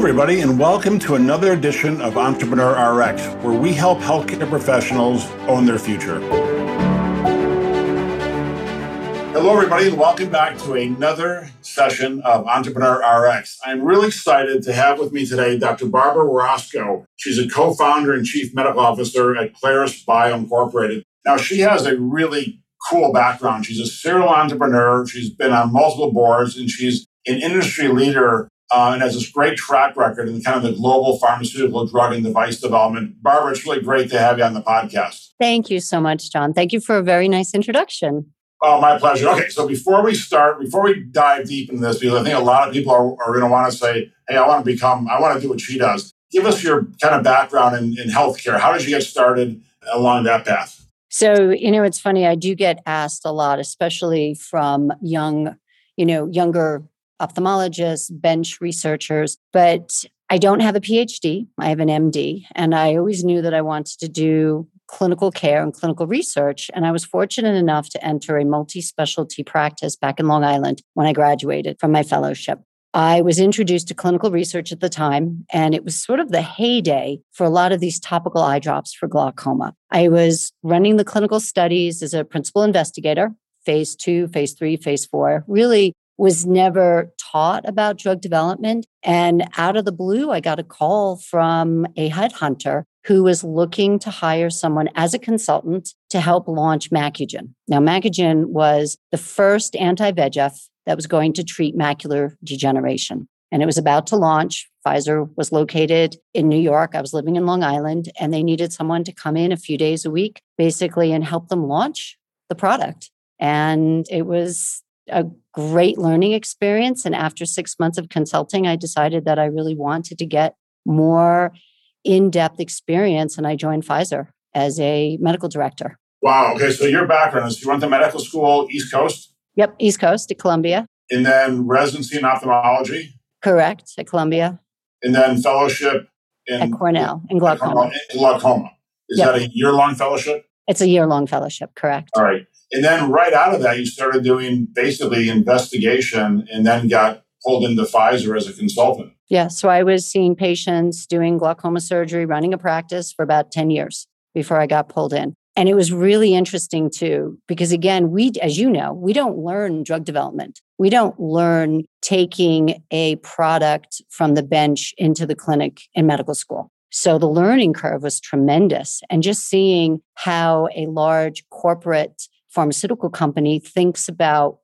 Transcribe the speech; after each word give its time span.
everybody, 0.00 0.40
and 0.40 0.58
welcome 0.58 0.98
to 0.98 1.14
another 1.14 1.52
edition 1.52 2.00
of 2.00 2.16
Entrepreneur 2.16 2.72
RX, 2.96 3.22
where 3.44 3.52
we 3.52 3.74
help 3.74 3.98
healthcare 3.98 4.48
professionals 4.48 5.30
own 5.46 5.66
their 5.66 5.78
future. 5.78 6.20
Hello, 9.32 9.54
everybody, 9.54 9.88
and 9.88 9.98
welcome 9.98 10.30
back 10.30 10.56
to 10.60 10.72
another 10.72 11.50
session 11.60 12.22
of 12.22 12.46
Entrepreneur 12.46 12.96
RX. 12.96 13.58
I'm 13.62 13.82
really 13.82 14.06
excited 14.06 14.62
to 14.62 14.72
have 14.72 14.98
with 14.98 15.12
me 15.12 15.26
today 15.26 15.58
Dr. 15.58 15.84
Barbara 15.84 16.24
Wirostko. 16.24 17.04
She's 17.16 17.38
a 17.38 17.46
co 17.46 17.74
founder 17.74 18.14
and 18.14 18.24
chief 18.24 18.54
medical 18.54 18.80
officer 18.80 19.36
at 19.36 19.52
Qlaris 19.52 20.02
Bio 20.06 20.34
Incorporated. 20.34 21.04
Now, 21.26 21.36
she 21.36 21.58
has 21.58 21.84
a 21.84 22.00
really 22.00 22.62
cool 22.88 23.12
background. 23.12 23.66
She's 23.66 23.80
a 23.80 23.86
serial 23.86 24.30
entrepreneur, 24.30 25.06
she's 25.06 25.28
been 25.28 25.52
on 25.52 25.74
multiple 25.74 26.10
boards, 26.10 26.56
and 26.56 26.70
she's 26.70 27.06
an 27.26 27.42
industry 27.42 27.88
leader 27.88 28.48
uh, 28.70 28.90
and 28.92 29.02
has 29.02 29.14
this 29.14 29.28
great 29.28 29.56
track 29.56 29.96
record 29.96 30.28
in 30.28 30.40
kind 30.42 30.56
of 30.56 30.62
the 30.62 30.72
global 30.72 31.18
pharmaceutical 31.18 31.86
drug 31.86 32.12
and 32.12 32.24
device 32.24 32.60
development. 32.60 33.22
Barbara, 33.22 33.52
it's 33.52 33.64
really 33.64 33.80
great 33.80 34.10
to 34.10 34.18
have 34.18 34.38
you 34.38 34.44
on 34.44 34.54
the 34.54 34.62
podcast. 34.62 35.30
Thank 35.40 35.70
you 35.70 35.80
so 35.80 36.00
much, 36.00 36.30
John. 36.30 36.52
Thank 36.52 36.72
you 36.72 36.80
for 36.80 36.96
a 36.96 37.02
very 37.02 37.28
nice 37.28 37.54
introduction. 37.54 38.32
Oh, 38.62 38.80
my 38.80 38.98
pleasure. 38.98 39.28
Okay, 39.30 39.48
so 39.48 39.66
before 39.66 40.04
we 40.04 40.14
start, 40.14 40.60
before 40.60 40.82
we 40.82 41.02
dive 41.02 41.48
deep 41.48 41.70
into 41.70 41.80
this, 41.80 41.98
because 41.98 42.20
I 42.20 42.22
think 42.22 42.36
a 42.36 42.42
lot 42.42 42.68
of 42.68 42.74
people 42.74 42.92
are, 42.92 43.10
are 43.22 43.32
going 43.32 43.40
to 43.40 43.48
want 43.48 43.72
to 43.72 43.76
say, 43.76 44.12
hey, 44.28 44.36
I 44.36 44.46
want 44.46 44.64
to 44.64 44.70
become, 44.70 45.08
I 45.08 45.18
want 45.18 45.34
to 45.34 45.40
do 45.40 45.48
what 45.48 45.60
she 45.60 45.78
does. 45.78 46.12
Give 46.30 46.44
us 46.44 46.62
your 46.62 46.84
kind 47.00 47.14
of 47.14 47.24
background 47.24 47.76
in, 47.76 47.98
in 47.98 48.10
healthcare. 48.10 48.60
How 48.60 48.72
did 48.72 48.82
you 48.82 48.90
get 48.90 49.02
started 49.02 49.62
along 49.90 50.24
that 50.24 50.44
path? 50.44 50.86
So, 51.08 51.50
you 51.50 51.72
know, 51.72 51.82
it's 51.82 51.98
funny, 51.98 52.26
I 52.26 52.36
do 52.36 52.54
get 52.54 52.82
asked 52.86 53.22
a 53.24 53.32
lot, 53.32 53.58
especially 53.58 54.34
from 54.34 54.92
young, 55.00 55.56
you 55.96 56.06
know, 56.06 56.28
younger 56.30 56.84
ophthalmologists, 57.20 58.08
bench 58.10 58.60
researchers, 58.60 59.36
but 59.52 60.04
I 60.30 60.38
don't 60.38 60.60
have 60.60 60.76
a 60.76 60.80
PhD. 60.80 61.48
I 61.58 61.68
have 61.68 61.80
an 61.80 61.88
MD, 61.88 62.44
and 62.54 62.74
I 62.74 62.96
always 62.96 63.24
knew 63.24 63.42
that 63.42 63.54
I 63.54 63.62
wanted 63.62 63.98
to 64.00 64.08
do 64.08 64.68
clinical 64.86 65.30
care 65.30 65.62
and 65.62 65.72
clinical 65.72 66.06
research. 66.06 66.70
And 66.74 66.86
I 66.86 66.92
was 66.92 67.04
fortunate 67.04 67.54
enough 67.54 67.88
to 67.90 68.04
enter 68.04 68.38
a 68.38 68.44
multi 68.44 68.80
specialty 68.80 69.42
practice 69.42 69.96
back 69.96 70.18
in 70.18 70.28
Long 70.28 70.44
Island 70.44 70.82
when 70.94 71.06
I 71.06 71.12
graduated 71.12 71.78
from 71.78 71.92
my 71.92 72.02
fellowship. 72.02 72.60
I 72.92 73.20
was 73.20 73.38
introduced 73.38 73.86
to 73.88 73.94
clinical 73.94 74.32
research 74.32 74.72
at 74.72 74.80
the 74.80 74.88
time, 74.88 75.46
and 75.52 75.74
it 75.74 75.84
was 75.84 75.96
sort 75.96 76.18
of 76.18 76.30
the 76.30 76.42
heyday 76.42 77.20
for 77.32 77.44
a 77.44 77.50
lot 77.50 77.70
of 77.70 77.78
these 77.78 78.00
topical 78.00 78.42
eye 78.42 78.58
drops 78.58 78.92
for 78.92 79.06
glaucoma. 79.06 79.74
I 79.92 80.08
was 80.08 80.52
running 80.64 80.96
the 80.96 81.04
clinical 81.04 81.38
studies 81.38 82.02
as 82.02 82.14
a 82.14 82.24
principal 82.24 82.64
investigator, 82.64 83.32
phase 83.64 83.94
two, 83.94 84.26
phase 84.28 84.54
three, 84.54 84.76
phase 84.76 85.06
four, 85.06 85.44
really 85.46 85.92
was 86.20 86.44
never 86.44 87.10
taught 87.16 87.66
about 87.66 87.96
drug 87.96 88.20
development. 88.20 88.86
And 89.02 89.48
out 89.56 89.74
of 89.74 89.86
the 89.86 89.90
blue, 89.90 90.30
I 90.30 90.40
got 90.40 90.58
a 90.58 90.62
call 90.62 91.16
from 91.16 91.86
a 91.96 92.10
headhunter 92.10 92.84
who 93.06 93.22
was 93.22 93.42
looking 93.42 93.98
to 94.00 94.10
hire 94.10 94.50
someone 94.50 94.90
as 94.96 95.14
a 95.14 95.18
consultant 95.18 95.94
to 96.10 96.20
help 96.20 96.46
launch 96.46 96.90
Macugen. 96.90 97.54
Now, 97.68 97.78
Macugen 97.78 98.48
was 98.48 98.98
the 99.10 99.16
first 99.16 99.74
anti 99.76 100.12
VEGF 100.12 100.68
that 100.84 100.96
was 100.96 101.06
going 101.06 101.32
to 101.32 101.42
treat 101.42 101.74
macular 101.74 102.34
degeneration. 102.44 103.26
And 103.50 103.62
it 103.62 103.66
was 103.66 103.78
about 103.78 104.06
to 104.08 104.16
launch. 104.16 104.68
Pfizer 104.86 105.26
was 105.38 105.52
located 105.52 106.16
in 106.34 106.50
New 106.50 106.60
York. 106.60 106.94
I 106.94 107.00
was 107.00 107.14
living 107.14 107.36
in 107.36 107.46
Long 107.46 107.64
Island, 107.64 108.12
and 108.20 108.30
they 108.30 108.42
needed 108.42 108.74
someone 108.74 109.04
to 109.04 109.12
come 109.12 109.38
in 109.38 109.52
a 109.52 109.56
few 109.56 109.78
days 109.78 110.04
a 110.04 110.10
week, 110.10 110.42
basically, 110.58 111.12
and 111.12 111.24
help 111.24 111.48
them 111.48 111.66
launch 111.66 112.18
the 112.50 112.54
product. 112.54 113.10
And 113.38 114.06
it 114.10 114.26
was 114.26 114.82
a 115.08 115.24
great 115.52 115.98
learning 115.98 116.32
experience. 116.32 117.04
And 117.04 117.14
after 117.14 117.44
six 117.44 117.76
months 117.78 117.98
of 117.98 118.08
consulting, 118.08 118.66
I 118.66 118.76
decided 118.76 119.24
that 119.24 119.38
I 119.38 119.46
really 119.46 119.74
wanted 119.74 120.18
to 120.18 120.26
get 120.26 120.56
more 120.86 121.52
in 122.04 122.30
depth 122.30 122.60
experience. 122.60 123.36
And 123.36 123.46
I 123.46 123.56
joined 123.56 123.84
Pfizer 123.84 124.28
as 124.54 124.80
a 124.80 125.16
medical 125.20 125.48
director. 125.48 125.98
Wow. 126.22 126.54
Okay. 126.54 126.70
So 126.70 126.84
your 126.84 127.06
background 127.06 127.48
is 127.48 127.62
you 127.62 127.68
went 127.68 127.80
to 127.80 127.88
medical 127.88 128.20
school, 128.20 128.68
East 128.70 128.92
Coast? 128.92 129.32
Yep. 129.56 129.76
East 129.78 130.00
Coast 130.00 130.30
at 130.30 130.38
Columbia. 130.38 130.86
And 131.10 131.26
then 131.26 131.66
residency 131.66 132.18
in 132.18 132.24
ophthalmology? 132.24 133.14
Correct. 133.42 133.92
At 133.98 134.06
Columbia. 134.06 134.60
And 135.02 135.14
then 135.14 135.40
fellowship 135.40 136.08
in 136.46 136.60
at 136.60 136.72
Cornell 136.72 137.22
in 137.30 137.38
glaucoma. 137.38 137.90
In 138.12 138.18
glaucoma. 138.18 138.70
Is 139.08 139.18
yep. 139.18 139.28
that 139.28 139.42
a 139.42 139.48
year 139.52 139.72
long 139.72 139.94
fellowship? 139.94 140.46
It's 140.68 140.80
a 140.80 140.88
year 140.88 141.06
long 141.06 141.26
fellowship, 141.26 141.74
correct. 141.74 142.10
All 142.14 142.22
right. 142.22 142.46
And 142.72 142.84
then 142.84 143.10
right 143.10 143.32
out 143.32 143.54
of 143.54 143.62
that, 143.62 143.78
you 143.78 143.86
started 143.86 144.22
doing 144.22 144.66
basically 144.72 145.28
investigation 145.28 146.46
and 146.52 146.66
then 146.66 146.88
got 146.88 147.24
pulled 147.44 147.64
into 147.64 147.82
Pfizer 147.82 148.36
as 148.36 148.46
a 148.46 148.52
consultant. 148.52 149.12
Yeah. 149.28 149.48
So 149.48 149.68
I 149.68 149.82
was 149.82 150.06
seeing 150.06 150.34
patients 150.36 151.06
doing 151.06 151.38
glaucoma 151.38 151.80
surgery, 151.80 152.26
running 152.26 152.52
a 152.52 152.58
practice 152.58 153.12
for 153.12 153.22
about 153.22 153.50
10 153.50 153.70
years 153.70 154.06
before 154.34 154.60
I 154.60 154.66
got 154.66 154.88
pulled 154.88 155.12
in. 155.12 155.34
And 155.56 155.68
it 155.68 155.74
was 155.74 155.92
really 155.92 156.34
interesting 156.34 156.90
too, 156.90 157.38
because 157.48 157.72
again, 157.72 158.10
we, 158.10 158.32
as 158.40 158.56
you 158.58 158.70
know, 158.70 158.92
we 158.92 159.12
don't 159.12 159.38
learn 159.38 159.82
drug 159.82 160.04
development. 160.04 160.60
We 160.78 160.90
don't 160.90 161.18
learn 161.18 161.82
taking 162.02 162.82
a 162.90 163.16
product 163.16 164.00
from 164.10 164.34
the 164.34 164.42
bench 164.42 164.94
into 164.96 165.26
the 165.26 165.34
clinic 165.34 165.82
in 165.94 166.06
medical 166.06 166.34
school. 166.34 166.70
So 166.92 167.18
the 167.18 167.28
learning 167.28 167.74
curve 167.74 168.02
was 168.02 168.20
tremendous. 168.20 169.00
And 169.10 169.22
just 169.22 169.48
seeing 169.48 170.00
how 170.14 170.68
a 170.76 170.86
large 170.86 171.44
corporate 171.50 172.22
pharmaceutical 172.50 173.10
company 173.10 173.58
thinks 173.58 174.08
about 174.08 174.58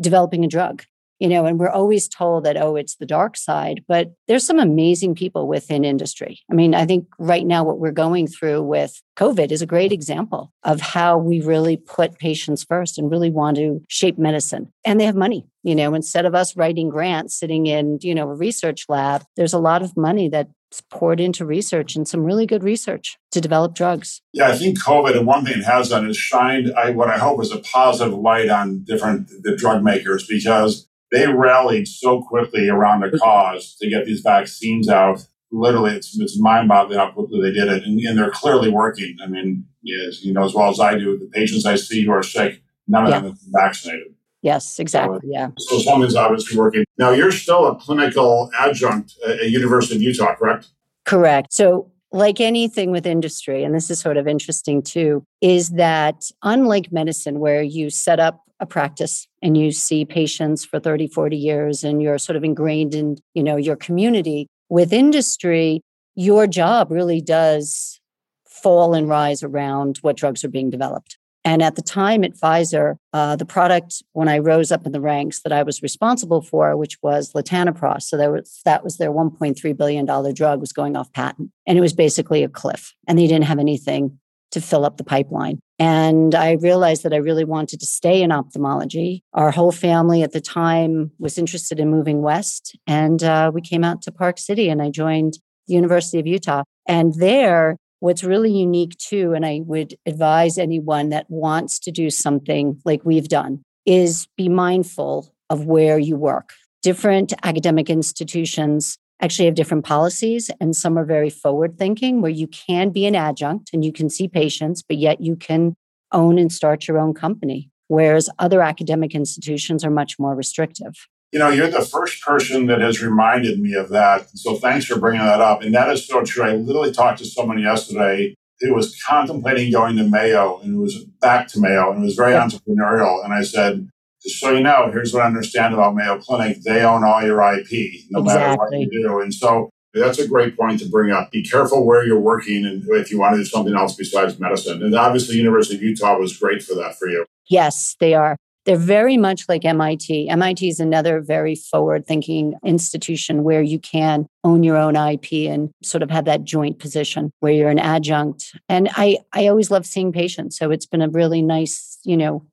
developing 0.00 0.44
a 0.44 0.48
drug 0.48 0.84
you 1.22 1.28
know 1.28 1.46
and 1.46 1.60
we're 1.60 1.70
always 1.70 2.08
told 2.08 2.44
that 2.44 2.56
oh 2.56 2.74
it's 2.74 2.96
the 2.96 3.06
dark 3.06 3.36
side 3.36 3.84
but 3.86 4.12
there's 4.26 4.44
some 4.44 4.58
amazing 4.58 5.14
people 5.14 5.46
within 5.46 5.84
industry 5.84 6.40
i 6.50 6.54
mean 6.54 6.74
i 6.74 6.84
think 6.84 7.06
right 7.18 7.46
now 7.46 7.62
what 7.62 7.78
we're 7.78 7.92
going 7.92 8.26
through 8.26 8.60
with 8.60 9.00
covid 9.16 9.52
is 9.52 9.62
a 9.62 9.66
great 9.66 9.92
example 9.92 10.52
of 10.64 10.80
how 10.80 11.16
we 11.16 11.40
really 11.40 11.76
put 11.76 12.18
patients 12.18 12.64
first 12.64 12.98
and 12.98 13.10
really 13.10 13.30
want 13.30 13.56
to 13.56 13.80
shape 13.88 14.18
medicine 14.18 14.70
and 14.84 15.00
they 15.00 15.04
have 15.04 15.14
money 15.14 15.46
you 15.62 15.76
know 15.76 15.94
instead 15.94 16.26
of 16.26 16.34
us 16.34 16.56
writing 16.56 16.88
grants 16.88 17.38
sitting 17.38 17.66
in 17.66 17.98
you 18.02 18.14
know 18.14 18.28
a 18.28 18.34
research 18.34 18.86
lab 18.88 19.22
there's 19.36 19.54
a 19.54 19.58
lot 19.58 19.80
of 19.80 19.96
money 19.96 20.28
that 20.28 20.48
poured 20.90 21.20
into 21.20 21.44
research 21.44 21.94
and 21.94 22.08
some 22.08 22.24
really 22.24 22.46
good 22.46 22.62
research 22.62 23.18
to 23.30 23.42
develop 23.42 23.74
drugs. 23.74 24.22
Yeah, 24.32 24.48
I 24.48 24.56
think 24.56 24.82
COVID 24.82 25.14
and 25.14 25.26
one 25.26 25.44
thing 25.44 25.58
it 25.58 25.64
has 25.64 25.90
done 25.90 26.08
is 26.08 26.16
shined 26.16 26.72
I, 26.74 26.92
what 26.92 27.08
I 27.08 27.18
hope 27.18 27.42
is 27.42 27.52
a 27.52 27.58
positive 27.58 28.14
light 28.14 28.48
on 28.48 28.82
different 28.84 29.28
the 29.42 29.54
drug 29.54 29.82
makers 29.82 30.26
because 30.26 30.88
they 31.12 31.28
rallied 31.28 31.86
so 31.86 32.22
quickly 32.22 32.68
around 32.68 33.02
the 33.02 33.16
cause 33.18 33.76
to 33.80 33.88
get 33.88 34.06
these 34.06 34.22
vaccines 34.22 34.88
out. 34.88 35.24
Literally, 35.52 35.92
it's, 35.92 36.18
it's 36.18 36.40
mind-boggling 36.40 36.98
how 36.98 37.10
quickly 37.10 37.40
they 37.42 37.52
did 37.52 37.68
it, 37.68 37.84
and, 37.84 38.00
and 38.00 38.18
they're 38.18 38.30
clearly 38.30 38.70
working. 38.70 39.14
I 39.22 39.28
mean, 39.28 39.66
yes, 39.82 40.24
you 40.24 40.32
know 40.32 40.44
as 40.44 40.54
well 40.54 40.70
as 40.70 40.80
I 40.80 40.96
do, 40.96 41.18
the 41.18 41.26
patients 41.26 41.66
I 41.66 41.76
see 41.76 42.04
who 42.04 42.10
are 42.12 42.22
sick, 42.22 42.62
none 42.88 43.04
of 43.04 43.10
yeah. 43.10 43.20
them 43.20 43.30
have 43.30 43.38
been 43.38 43.52
vaccinated. 43.52 44.14
Yes, 44.40 44.80
exactly. 44.80 45.20
So, 45.20 45.26
yeah. 45.26 45.50
So 45.58 45.78
something's 45.78 46.16
obviously 46.16 46.58
working. 46.58 46.84
Now 46.98 47.10
you're 47.10 47.30
still 47.30 47.68
a 47.68 47.76
clinical 47.76 48.50
adjunct 48.58 49.14
at 49.24 49.50
University 49.50 49.94
of 49.94 50.02
Utah, 50.02 50.34
correct? 50.34 50.68
Correct. 51.04 51.52
So 51.52 51.92
like 52.10 52.40
anything 52.40 52.90
with 52.90 53.06
industry, 53.06 53.62
and 53.62 53.74
this 53.74 53.88
is 53.88 54.00
sort 54.00 54.16
of 54.16 54.26
interesting 54.26 54.82
too, 54.82 55.24
is 55.40 55.70
that 55.70 56.24
unlike 56.42 56.90
medicine, 56.90 57.38
where 57.38 57.62
you 57.62 57.88
set 57.88 58.18
up 58.18 58.42
a 58.62 58.66
practice 58.66 59.26
and 59.42 59.58
you 59.58 59.72
see 59.72 60.04
patients 60.04 60.64
for 60.64 60.80
30, 60.80 61.08
40 61.08 61.36
years 61.36 61.84
and 61.84 62.00
you're 62.00 62.16
sort 62.16 62.36
of 62.36 62.44
ingrained 62.44 62.94
in, 62.94 63.18
you 63.34 63.42
know, 63.42 63.56
your 63.56 63.76
community, 63.76 64.46
with 64.70 64.92
industry, 64.92 65.82
your 66.14 66.46
job 66.46 66.90
really 66.90 67.20
does 67.20 68.00
fall 68.46 68.94
and 68.94 69.08
rise 69.08 69.42
around 69.42 69.98
what 70.02 70.16
drugs 70.16 70.44
are 70.44 70.48
being 70.48 70.70
developed. 70.70 71.18
And 71.44 71.60
at 71.60 71.74
the 71.74 71.82
time 71.82 72.22
at 72.22 72.34
Pfizer, 72.34 72.96
uh, 73.12 73.34
the 73.34 73.44
product 73.44 74.02
when 74.12 74.28
I 74.28 74.38
rose 74.38 74.70
up 74.70 74.86
in 74.86 74.92
the 74.92 75.00
ranks 75.00 75.42
that 75.42 75.52
I 75.52 75.64
was 75.64 75.82
responsible 75.82 76.40
for, 76.40 76.76
which 76.76 76.96
was 77.02 77.32
latanoprost, 77.32 78.02
so 78.02 78.30
was, 78.30 78.60
that 78.64 78.84
was 78.84 78.96
their 78.98 79.10
1.3 79.10 79.76
billion 79.76 80.06
dollar 80.06 80.32
drug, 80.32 80.60
was 80.60 80.72
going 80.72 80.96
off 80.96 81.12
patent, 81.12 81.50
and 81.66 81.76
it 81.76 81.80
was 81.80 81.92
basically 81.92 82.44
a 82.44 82.48
cliff, 82.48 82.94
and 83.08 83.18
they 83.18 83.26
didn't 83.26 83.46
have 83.46 83.58
anything 83.58 84.20
to 84.52 84.60
fill 84.60 84.84
up 84.84 84.98
the 84.98 85.04
pipeline. 85.04 85.58
And 85.82 86.36
I 86.36 86.52
realized 86.52 87.02
that 87.02 87.12
I 87.12 87.16
really 87.16 87.44
wanted 87.44 87.80
to 87.80 87.86
stay 87.86 88.22
in 88.22 88.30
ophthalmology. 88.30 89.24
Our 89.32 89.50
whole 89.50 89.72
family 89.72 90.22
at 90.22 90.30
the 90.30 90.40
time 90.40 91.10
was 91.18 91.38
interested 91.38 91.80
in 91.80 91.90
moving 91.90 92.22
west, 92.22 92.78
and 92.86 93.20
uh, 93.24 93.50
we 93.52 93.62
came 93.62 93.82
out 93.82 94.00
to 94.02 94.12
Park 94.12 94.38
City, 94.38 94.68
and 94.68 94.80
I 94.80 94.90
joined 94.90 95.40
the 95.66 95.74
University 95.74 96.20
of 96.20 96.26
Utah. 96.28 96.62
And 96.86 97.14
there, 97.14 97.76
What's 97.98 98.24
really 98.24 98.52
unique 98.52 98.98
too, 98.98 99.32
and 99.32 99.46
I 99.46 99.60
would 99.64 99.94
advise 100.06 100.58
anyone 100.58 101.10
that 101.10 101.26
wants 101.28 101.78
to 101.78 101.92
do 101.92 102.10
something 102.10 102.80
like 102.84 103.04
we've 103.04 103.28
done, 103.28 103.62
is 103.86 104.26
be 104.36 104.48
mindful 104.48 105.32
of 105.50 105.66
where 105.66 106.00
you 106.00 106.16
work. 106.16 106.52
Different 106.82 107.32
academic 107.44 107.88
institutions 107.88 108.98
actually 109.22 109.46
have 109.46 109.54
different 109.54 109.84
policies, 109.84 110.50
and 110.60 110.76
some 110.76 110.98
are 110.98 111.04
very 111.04 111.30
forward 111.30 111.78
thinking, 111.78 112.20
where 112.20 112.30
you 112.30 112.48
can 112.48 112.90
be 112.90 113.06
an 113.06 113.14
adjunct 113.14 113.70
and 113.72 113.84
you 113.84 113.92
can 113.92 114.10
see 114.10 114.28
patients, 114.28 114.82
but 114.82 114.98
yet 114.98 115.20
you 115.20 115.36
can 115.36 115.74
own 116.10 116.38
and 116.38 116.52
start 116.52 116.86
your 116.86 116.98
own 116.98 117.14
company. 117.14 117.70
Whereas 117.88 118.28
other 118.38 118.62
academic 118.62 119.14
institutions 119.14 119.84
are 119.84 119.90
much 119.90 120.18
more 120.18 120.34
restrictive. 120.34 120.94
You 121.30 121.38
know, 121.38 121.48
you're 121.48 121.68
the 121.68 121.84
first 121.84 122.22
person 122.22 122.66
that 122.66 122.80
has 122.80 123.02
reminded 123.02 123.58
me 123.58 123.74
of 123.74 123.88
that. 123.90 124.28
So 124.34 124.56
thanks 124.56 124.84
for 124.84 124.98
bringing 124.98 125.24
that 125.24 125.40
up. 125.40 125.62
And 125.62 125.74
that 125.74 125.88
is 125.90 126.06
so 126.06 126.22
true. 126.22 126.44
I 126.44 126.52
literally 126.52 126.92
talked 126.92 127.18
to 127.20 127.24
someone 127.24 127.58
yesterday 127.58 128.34
who 128.60 128.74
was 128.74 129.00
contemplating 129.02 129.72
going 129.72 129.96
to 129.96 130.04
Mayo 130.04 130.60
and 130.60 130.78
was 130.78 131.04
back 131.20 131.48
to 131.48 131.60
Mayo 131.60 131.90
and 131.90 132.02
it 132.02 132.04
was 132.04 132.14
very 132.14 132.34
entrepreneurial. 132.34 133.24
And 133.24 133.32
I 133.32 133.42
said, 133.42 133.88
just 134.22 134.40
so 134.40 134.50
you 134.50 134.62
know, 134.62 134.90
here's 134.92 135.12
what 135.12 135.22
I 135.22 135.26
understand 135.26 135.74
about 135.74 135.94
Mayo 135.94 136.18
Clinic. 136.18 136.62
They 136.62 136.82
own 136.82 137.04
all 137.04 137.22
your 137.22 137.42
IP, 137.42 138.04
no 138.10 138.20
exactly. 138.20 138.24
matter 138.24 138.56
what 138.56 138.72
you 138.72 138.90
do. 138.90 139.20
And 139.20 139.34
so 139.34 139.70
that's 139.94 140.18
a 140.18 140.28
great 140.28 140.56
point 140.56 140.80
to 140.80 140.88
bring 140.88 141.10
up. 141.10 141.30
Be 141.30 141.42
careful 141.42 141.84
where 141.84 142.04
you're 142.04 142.20
working 142.20 142.64
and 142.64 142.82
if 142.88 143.10
you 143.10 143.18
want 143.18 143.34
to 143.34 143.42
do 143.42 143.44
something 143.44 143.74
else 143.74 143.94
besides 143.94 144.38
medicine. 144.38 144.82
And 144.82 144.94
obviously, 144.94 145.36
University 145.36 145.76
of 145.76 145.82
Utah 145.82 146.18
was 146.18 146.36
great 146.36 146.62
for 146.62 146.74
that 146.74 146.98
for 146.98 147.08
you. 147.08 147.26
Yes, 147.48 147.96
they 148.00 148.14
are. 148.14 148.36
They're 148.64 148.76
very 148.76 149.16
much 149.16 149.48
like 149.48 149.64
MIT. 149.64 150.28
MIT 150.28 150.68
is 150.68 150.78
another 150.78 151.20
very 151.20 151.56
forward 151.56 152.06
thinking 152.06 152.54
institution 152.64 153.42
where 153.42 153.60
you 153.60 153.80
can 153.80 154.26
own 154.44 154.62
your 154.62 154.76
own 154.76 154.94
IP 154.94 155.50
and 155.50 155.70
sort 155.82 156.02
of 156.02 156.10
have 156.10 156.26
that 156.26 156.44
joint 156.44 156.78
position 156.78 157.32
where 157.40 157.52
you're 157.52 157.70
an 157.70 157.80
adjunct. 157.80 158.56
And 158.68 158.88
I, 158.92 159.18
I 159.32 159.48
always 159.48 159.72
love 159.72 159.84
seeing 159.84 160.12
patients. 160.12 160.56
So 160.56 160.70
it's 160.70 160.86
been 160.86 161.02
a 161.02 161.08
really 161.08 161.42
nice, 161.42 161.98
you 162.04 162.16
know, 162.16 162.46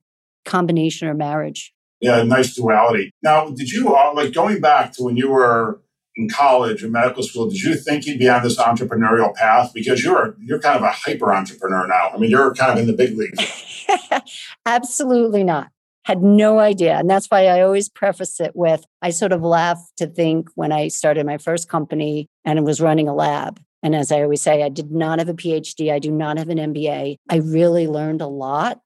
combination 0.44 1.08
or 1.08 1.14
marriage. 1.14 1.72
Yeah, 2.00 2.22
nice 2.22 2.54
duality. 2.54 3.12
Now, 3.22 3.50
did 3.50 3.70
you, 3.70 3.94
uh, 3.94 4.12
like 4.14 4.32
going 4.32 4.60
back 4.60 4.92
to 4.94 5.02
when 5.02 5.16
you 5.16 5.30
were 5.30 5.80
in 6.16 6.28
college 6.28 6.82
or 6.82 6.88
medical 6.88 7.22
school, 7.22 7.48
did 7.48 7.60
you 7.60 7.74
think 7.74 8.06
you'd 8.06 8.18
be 8.18 8.28
on 8.28 8.42
this 8.42 8.58
entrepreneurial 8.58 9.34
path? 9.34 9.72
Because 9.74 10.02
you're 10.02 10.34
you're 10.40 10.58
kind 10.58 10.76
of 10.76 10.82
a 10.82 10.90
hyper 10.90 11.32
entrepreneur 11.32 11.86
now. 11.86 12.10
I 12.14 12.18
mean, 12.18 12.30
you're 12.30 12.54
kind 12.54 12.72
of 12.72 12.78
in 12.78 12.86
the 12.86 12.94
big 12.94 13.16
leagues. 13.16 13.86
Absolutely 14.66 15.44
not 15.44 15.70
had 16.04 16.22
no 16.22 16.58
idea. 16.58 16.98
And 16.98 17.08
that's 17.08 17.26
why 17.26 17.46
I 17.46 17.60
always 17.60 17.88
preface 17.88 18.40
it 18.40 18.52
with 18.54 18.84
I 19.02 19.10
sort 19.10 19.32
of 19.32 19.42
laugh 19.42 19.80
to 19.98 20.06
think 20.06 20.48
when 20.54 20.72
I 20.72 20.88
started 20.88 21.26
my 21.26 21.38
first 21.38 21.68
company 21.68 22.26
and 22.44 22.58
it 22.58 22.62
was 22.62 22.80
running 22.80 23.08
a 23.08 23.14
lab. 23.14 23.60
And 23.82 23.94
as 23.94 24.10
I 24.12 24.22
always 24.22 24.42
say, 24.42 24.62
I 24.62 24.68
did 24.68 24.90
not 24.90 25.18
have 25.18 25.28
a 25.28 25.34
PhD, 25.34 25.92
I 25.92 25.98
do 25.98 26.10
not 26.10 26.36
have 26.36 26.48
an 26.48 26.58
MBA. 26.58 27.16
I 27.28 27.36
really 27.36 27.86
learned 27.86 28.20
a 28.20 28.26
lot 28.26 28.80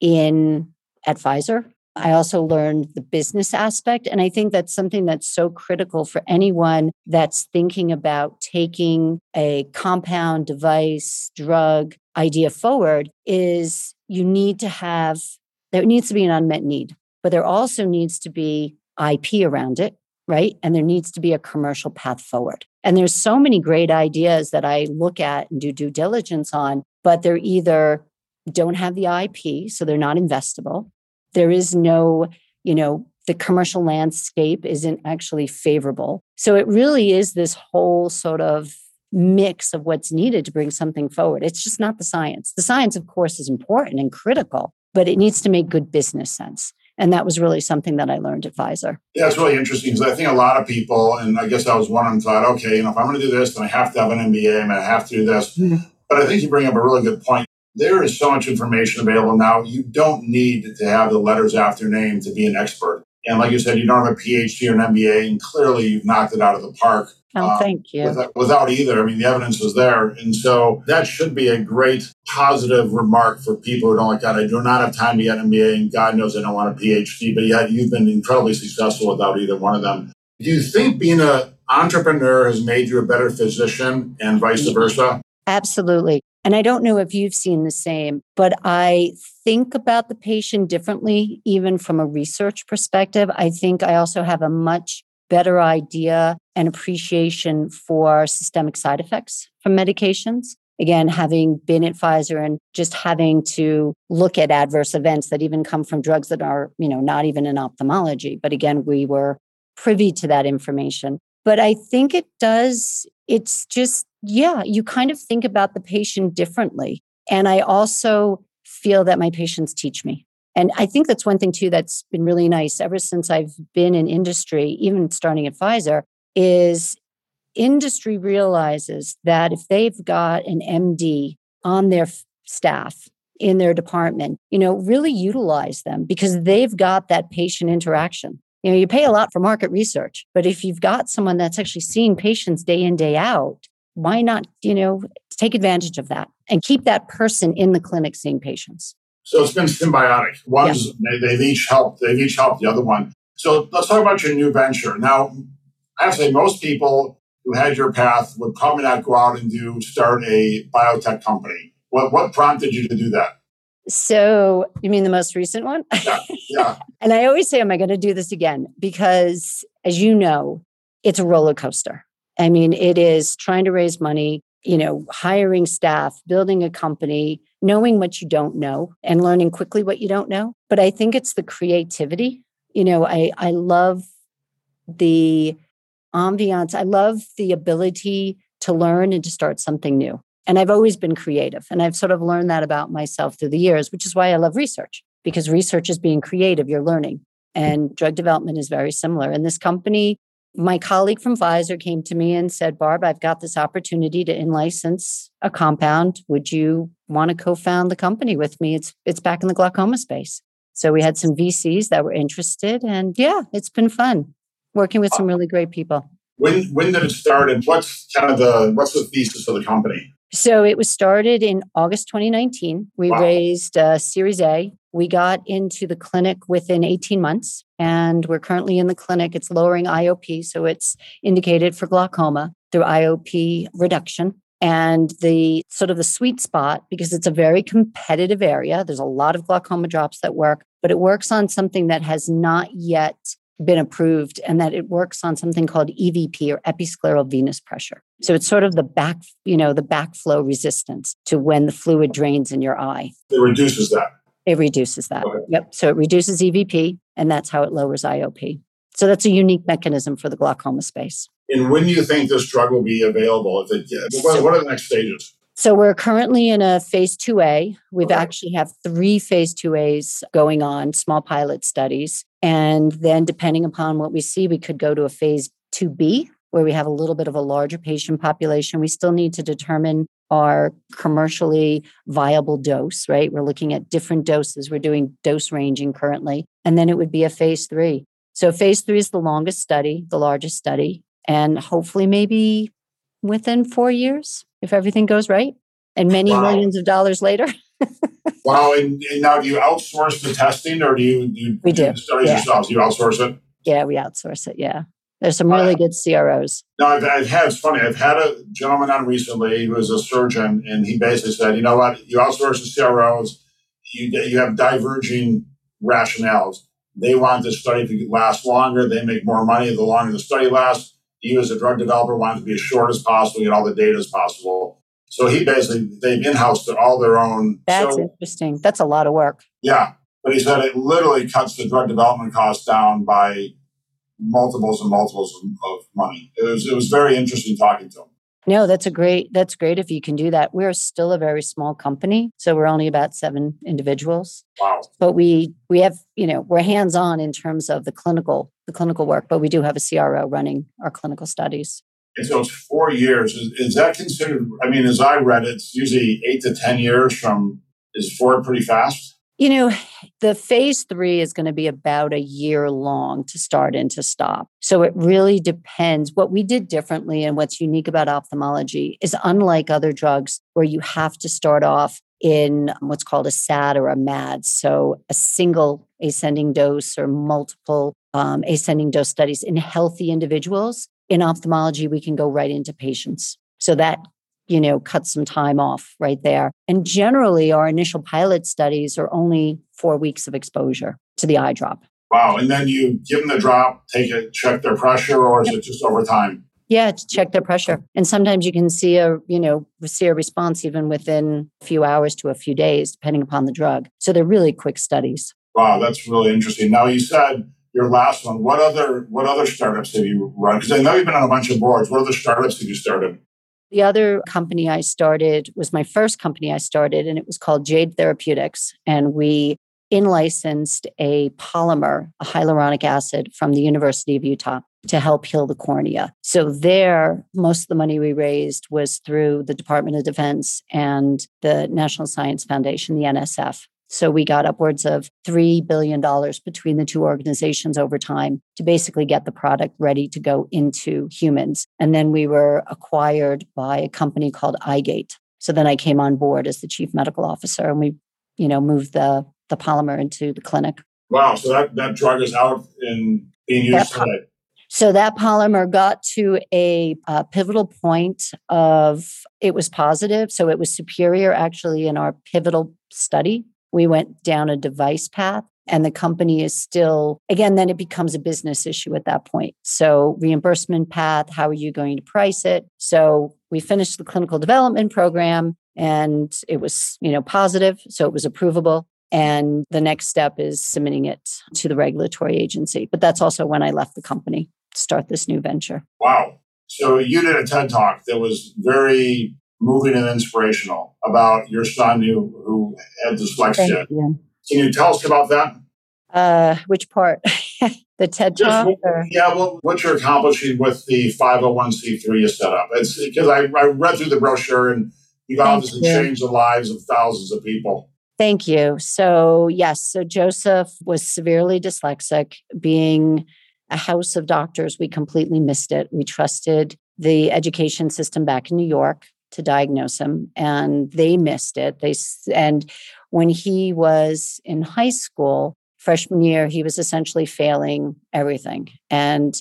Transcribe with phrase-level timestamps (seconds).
[0.00, 0.72] in
[1.06, 1.64] Pfizer.
[1.96, 4.06] I also learned the business aspect.
[4.06, 9.64] And I think that's something that's so critical for anyone that's thinking about taking a
[9.72, 15.20] compound device, drug idea forward is you need to have
[15.72, 19.78] there needs to be an unmet need, but there also needs to be IP around
[19.78, 19.96] it,
[20.26, 20.56] right?
[20.62, 22.66] And there needs to be a commercial path forward.
[22.82, 26.82] And there's so many great ideas that I look at and do due diligence on,
[27.04, 28.04] but they're either
[28.50, 30.90] don't have the IP, so they're not investable.
[31.34, 32.26] There is no,
[32.64, 36.24] you know, the commercial landscape isn't actually favorable.
[36.36, 38.74] So it really is this whole sort of
[39.12, 41.42] mix of what's needed to bring something forward.
[41.42, 42.52] It's just not the science.
[42.56, 46.30] The science, of course, is important and critical, but it needs to make good business
[46.30, 46.72] sense.
[46.98, 48.98] And that was really something that I learned at Pfizer.
[49.14, 51.74] Yeah, it's really interesting because I think a lot of people, and I guess I
[51.74, 53.64] was one of them, thought, okay, you know, if I'm going to do this, then
[53.64, 55.56] I have to have an MBA and I have to do this.
[55.56, 55.76] Mm-hmm.
[56.08, 57.48] But I think you bring up a really good point.
[57.74, 59.62] There is so much information available now.
[59.62, 63.04] You don't need to have the letters after your name to be an expert.
[63.26, 66.04] And like you said, you don't have a PhD or an MBA, and clearly you've
[66.04, 67.10] knocked it out of the park.
[67.36, 68.04] Oh, um, thank you.
[68.04, 69.00] Without, without, either.
[69.00, 70.08] I mean, the evidence is there.
[70.08, 74.36] And so that should be a great positive remark for people who don't like, God,
[74.36, 76.76] I do not have time to get an MBA, and God knows I don't want
[76.76, 80.12] a PhD, but yet you've been incredibly successful without either one of them.
[80.40, 85.20] Do you think being an entrepreneur has made you a better physician and vice versa?
[85.46, 86.22] Absolutely.
[86.44, 89.12] And I don't know if you've seen the same, but I
[89.44, 93.30] think about the patient differently, even from a research perspective.
[93.34, 99.48] I think I also have a much better idea and appreciation for systemic side effects
[99.62, 100.56] from medications.
[100.80, 105.62] Again, having been at Pfizer and just having to look at adverse events that even
[105.62, 108.40] come from drugs that are, you know, not even in ophthalmology.
[108.42, 109.36] But again, we were
[109.76, 111.18] privy to that information.
[111.44, 116.34] But I think it does, it's just yeah, you kind of think about the patient
[116.34, 117.02] differently.
[117.30, 120.26] And I also feel that my patients teach me.
[120.56, 123.94] And I think that's one thing too that's been really nice ever since I've been
[123.94, 126.02] in industry, even starting at Pfizer,
[126.34, 126.96] is
[127.54, 132.06] industry realizes that if they've got an MD on their
[132.44, 133.08] staff
[133.38, 138.40] in their department, you know, really utilize them because they've got that patient interaction.
[138.62, 141.58] You know, you pay a lot for market research, but if you've got someone that's
[141.58, 145.02] actually seeing patients day in, day out, why not, you know,
[145.36, 148.94] take advantage of that and keep that person in the clinic seeing patients?
[149.22, 150.38] So it's been symbiotic.
[150.46, 151.18] One's yeah.
[151.20, 153.12] they, have each helped, they've each helped the other one.
[153.34, 154.98] So let's talk about your new venture.
[154.98, 155.34] Now,
[155.98, 159.38] I have to say, most people who had your path would probably not go out
[159.38, 161.74] and do start a biotech company.
[161.90, 163.40] What what prompted you to do that?
[163.88, 165.84] So you mean the most recent one?
[166.04, 166.18] Yeah.
[166.48, 166.78] yeah.
[167.00, 168.66] and I always say, am I going to do this again?
[168.78, 170.62] Because as you know,
[171.02, 172.04] it's a roller coaster.
[172.40, 177.42] I mean, it is trying to raise money, you know, hiring staff, building a company,
[177.60, 180.54] knowing what you don't know and learning quickly what you don't know.
[180.70, 182.42] But I think it's the creativity.
[182.72, 184.04] You know, I I love
[184.88, 185.54] the
[186.14, 186.74] ambiance.
[186.74, 190.20] I love the ability to learn and to start something new.
[190.46, 191.66] And I've always been creative.
[191.70, 194.36] And I've sort of learned that about myself through the years, which is why I
[194.36, 197.20] love research, because research is being creative, you're learning.
[197.54, 199.30] And drug development is very similar.
[199.30, 200.18] And this company
[200.56, 204.34] my colleague from Pfizer came to me and said, Barb, I've got this opportunity to
[204.36, 206.20] in-license a compound.
[206.28, 208.74] Would you want to co-found the company with me?
[208.74, 210.42] It's it's back in the glaucoma space.
[210.72, 214.34] So we had some VCs that were interested, and yeah, it's been fun
[214.74, 216.08] working with some really great people.
[216.36, 219.64] When when did it start, and what's kind of the what's the thesis of the
[219.64, 220.14] company?
[220.32, 222.90] So it was started in August 2019.
[222.96, 223.20] We wow.
[223.20, 228.78] raised a Series A We got into the clinic within 18 months, and we're currently
[228.78, 229.34] in the clinic.
[229.34, 234.34] It's lowering IOP, so it's indicated for glaucoma through IOP reduction.
[234.60, 239.04] And the sort of the sweet spot, because it's a very competitive area, there's a
[239.04, 243.16] lot of glaucoma drops that work, but it works on something that has not yet
[243.64, 248.02] been approved and that it works on something called EVP or episcleral venous pressure.
[248.22, 252.12] So it's sort of the back, you know, the backflow resistance to when the fluid
[252.12, 253.12] drains in your eye.
[253.30, 254.12] It reduces that.
[254.46, 255.24] It reduces that.
[255.24, 255.44] Okay.
[255.48, 255.74] Yep.
[255.74, 258.60] So it reduces EVP and that's how it lowers IOP.
[258.94, 261.28] So that's a unique mechanism for the glaucoma space.
[261.48, 263.66] And when do you think this drug will be available?
[263.68, 265.34] If it, what, what are the next stages?
[265.56, 267.76] So we're currently in a phase 2A.
[267.92, 268.14] We've okay.
[268.14, 272.24] actually have three phase 2As going on, small pilot studies.
[272.40, 276.64] And then depending upon what we see, we could go to a phase 2B where
[276.64, 278.80] we have a little bit of a larger patient population.
[278.80, 283.32] We still need to determine our commercially viable dose, right?
[283.32, 284.70] We're looking at different doses.
[284.70, 286.46] We're doing dose ranging currently.
[286.64, 288.04] And then it would be a phase three.
[288.32, 292.72] So phase three is the longest study, the largest study, and hopefully maybe
[293.22, 295.54] within four years, if everything goes right,
[295.96, 296.42] and many wow.
[296.42, 297.46] millions of dollars later.
[298.44, 298.72] wow!
[298.72, 301.92] And, and, now, do you outsource the testing, or do you, do you we do,
[301.92, 302.36] do studies yeah.
[302.36, 302.68] yourselves?
[302.68, 303.38] Do you outsource it?
[303.64, 304.56] Yeah, we outsource it.
[304.58, 304.84] Yeah,
[305.20, 306.64] there's some really uh, good CROs.
[306.78, 307.48] No, I've, I've, had.
[307.48, 307.80] It's funny.
[307.80, 309.58] I've had a gentleman on recently.
[309.58, 312.06] He was a surgeon, and he basically said, "You know what?
[312.06, 313.44] You outsource the CROs.
[313.92, 315.46] You you have diverging
[315.82, 316.58] rationales.
[316.96, 318.88] They want the study to last longer.
[318.88, 320.96] They make more money the longer the study lasts.
[321.20, 323.64] You, as a drug developer, want it to be as short as possible, get all
[323.64, 324.82] the data as possible.
[325.06, 327.60] So he basically they've in-housed all their own.
[327.66, 328.58] That's so, interesting.
[328.58, 329.42] That's a lot of work.
[329.60, 333.48] Yeah, but he said it literally cuts the drug development costs down by
[334.20, 336.32] multiples and multiples of, money.
[336.36, 338.06] It was it was very interesting talking to him.
[338.46, 340.54] No, that's a great that's great if you can do that.
[340.54, 344.44] We're still a very small company, so we're only about 7 individuals.
[344.60, 344.82] Wow.
[344.98, 349.06] But we we have, you know, we're hands-on in terms of the clinical the clinical
[349.06, 351.82] work, but we do have a CRO running our clinical studies.
[352.16, 353.34] And so it's 4 years.
[353.34, 356.78] Is, is that considered I mean as I read it, it's usually 8 to 10
[356.78, 357.60] years from
[357.94, 359.18] is 4 pretty fast?
[359.40, 359.70] You know,
[360.20, 364.02] the phase three is going to be about a year long to start and to
[364.02, 364.48] stop.
[364.60, 366.12] So it really depends.
[366.12, 370.80] What we did differently and what's unique about ophthalmology is unlike other drugs where you
[370.80, 374.44] have to start off in what's called a SAD or a MAD.
[374.44, 380.86] So a single ascending dose or multiple um, ascending dose studies in healthy individuals.
[381.08, 383.38] In ophthalmology, we can go right into patients.
[383.58, 384.00] So that
[384.50, 386.50] you know, cut some time off right there.
[386.66, 391.52] And generally, our initial pilot studies are only four weeks of exposure to the eye
[391.52, 391.84] drop.
[392.10, 392.36] Wow.
[392.36, 395.62] And then you give them the drop, take it, check their pressure, or is it
[395.62, 396.44] just over time?
[396.68, 397.82] Yeah, to check their pressure.
[397.94, 401.84] And sometimes you can see a, you know, see a response even within a few
[401.84, 403.88] hours to a few days, depending upon the drug.
[403.98, 405.34] So they're really quick studies.
[405.54, 406.70] Wow, that's really interesting.
[406.70, 408.42] Now you said your last one.
[408.42, 410.58] What other what other startups have you run?
[410.58, 411.90] Because I know you've been on a bunch of boards.
[411.90, 413.18] What other startups have you started?
[413.70, 417.64] The other company I started was my first company I started, and it was called
[417.64, 418.74] Jade Therapeutics.
[418.86, 419.56] And we
[419.90, 425.46] in licensed a polymer, a hyaluronic acid from the University of Utah to help heal
[425.46, 426.12] the cornea.
[426.22, 431.26] So there, most of the money we raised was through the Department of Defense and
[431.42, 433.66] the National Science Foundation, the NSF.
[433.92, 436.00] So we got upwards of $3 billion
[436.44, 441.08] between the two organizations over time to basically get the product ready to go into
[441.10, 441.66] humans.
[441.80, 445.14] And then we were acquired by a company called EyeGate.
[445.38, 447.96] So then I came on board as the chief medical officer and we,
[448.36, 450.78] you know, moved the, the polymer into the clinic.
[451.08, 451.34] Wow.
[451.34, 454.26] So that, that drug is out and being used today.
[454.68, 459.04] So that polymer got to a, a, pivotal point of
[459.40, 460.30] it was positive.
[460.30, 465.44] So it was superior actually in our pivotal study we went down a device path
[465.66, 469.54] and the company is still again then it becomes a business issue at that point.
[469.62, 472.66] So reimbursement path how are you going to price it?
[472.78, 478.12] So we finished the clinical development program and it was you know positive so it
[478.12, 478.84] was approvable.
[479.12, 483.62] And the next step is submitting it to the regulatory agency but that's also when
[483.62, 485.84] i left the company to start this new venture.
[485.98, 486.38] Wow.
[486.68, 492.02] So you did a ted talk that was very moving and inspirational about your son
[492.02, 493.86] who, who had dyslexia.
[493.90, 494.18] You.
[494.48, 495.56] Can you tell us about that?
[496.12, 497.20] Uh, which part?
[497.98, 498.68] the TED Talk?
[499.10, 502.68] yeah, well, what you're accomplishing with the 501c3 you set up.
[502.72, 504.92] It's because I, I read through the brochure and
[505.28, 507.90] you've obviously changed the lives of thousands of people.
[508.18, 508.76] Thank you.
[508.78, 512.34] So, yes, so Joseph was severely dyslexic.
[512.58, 513.26] Being
[513.70, 515.88] a house of doctors, we completely missed it.
[515.92, 521.56] We trusted the education system back in New York to diagnose him and they missed
[521.56, 521.94] it they
[522.34, 522.70] and
[523.10, 528.68] when he was in high school, freshman year, he was essentially failing everything.
[528.88, 529.40] And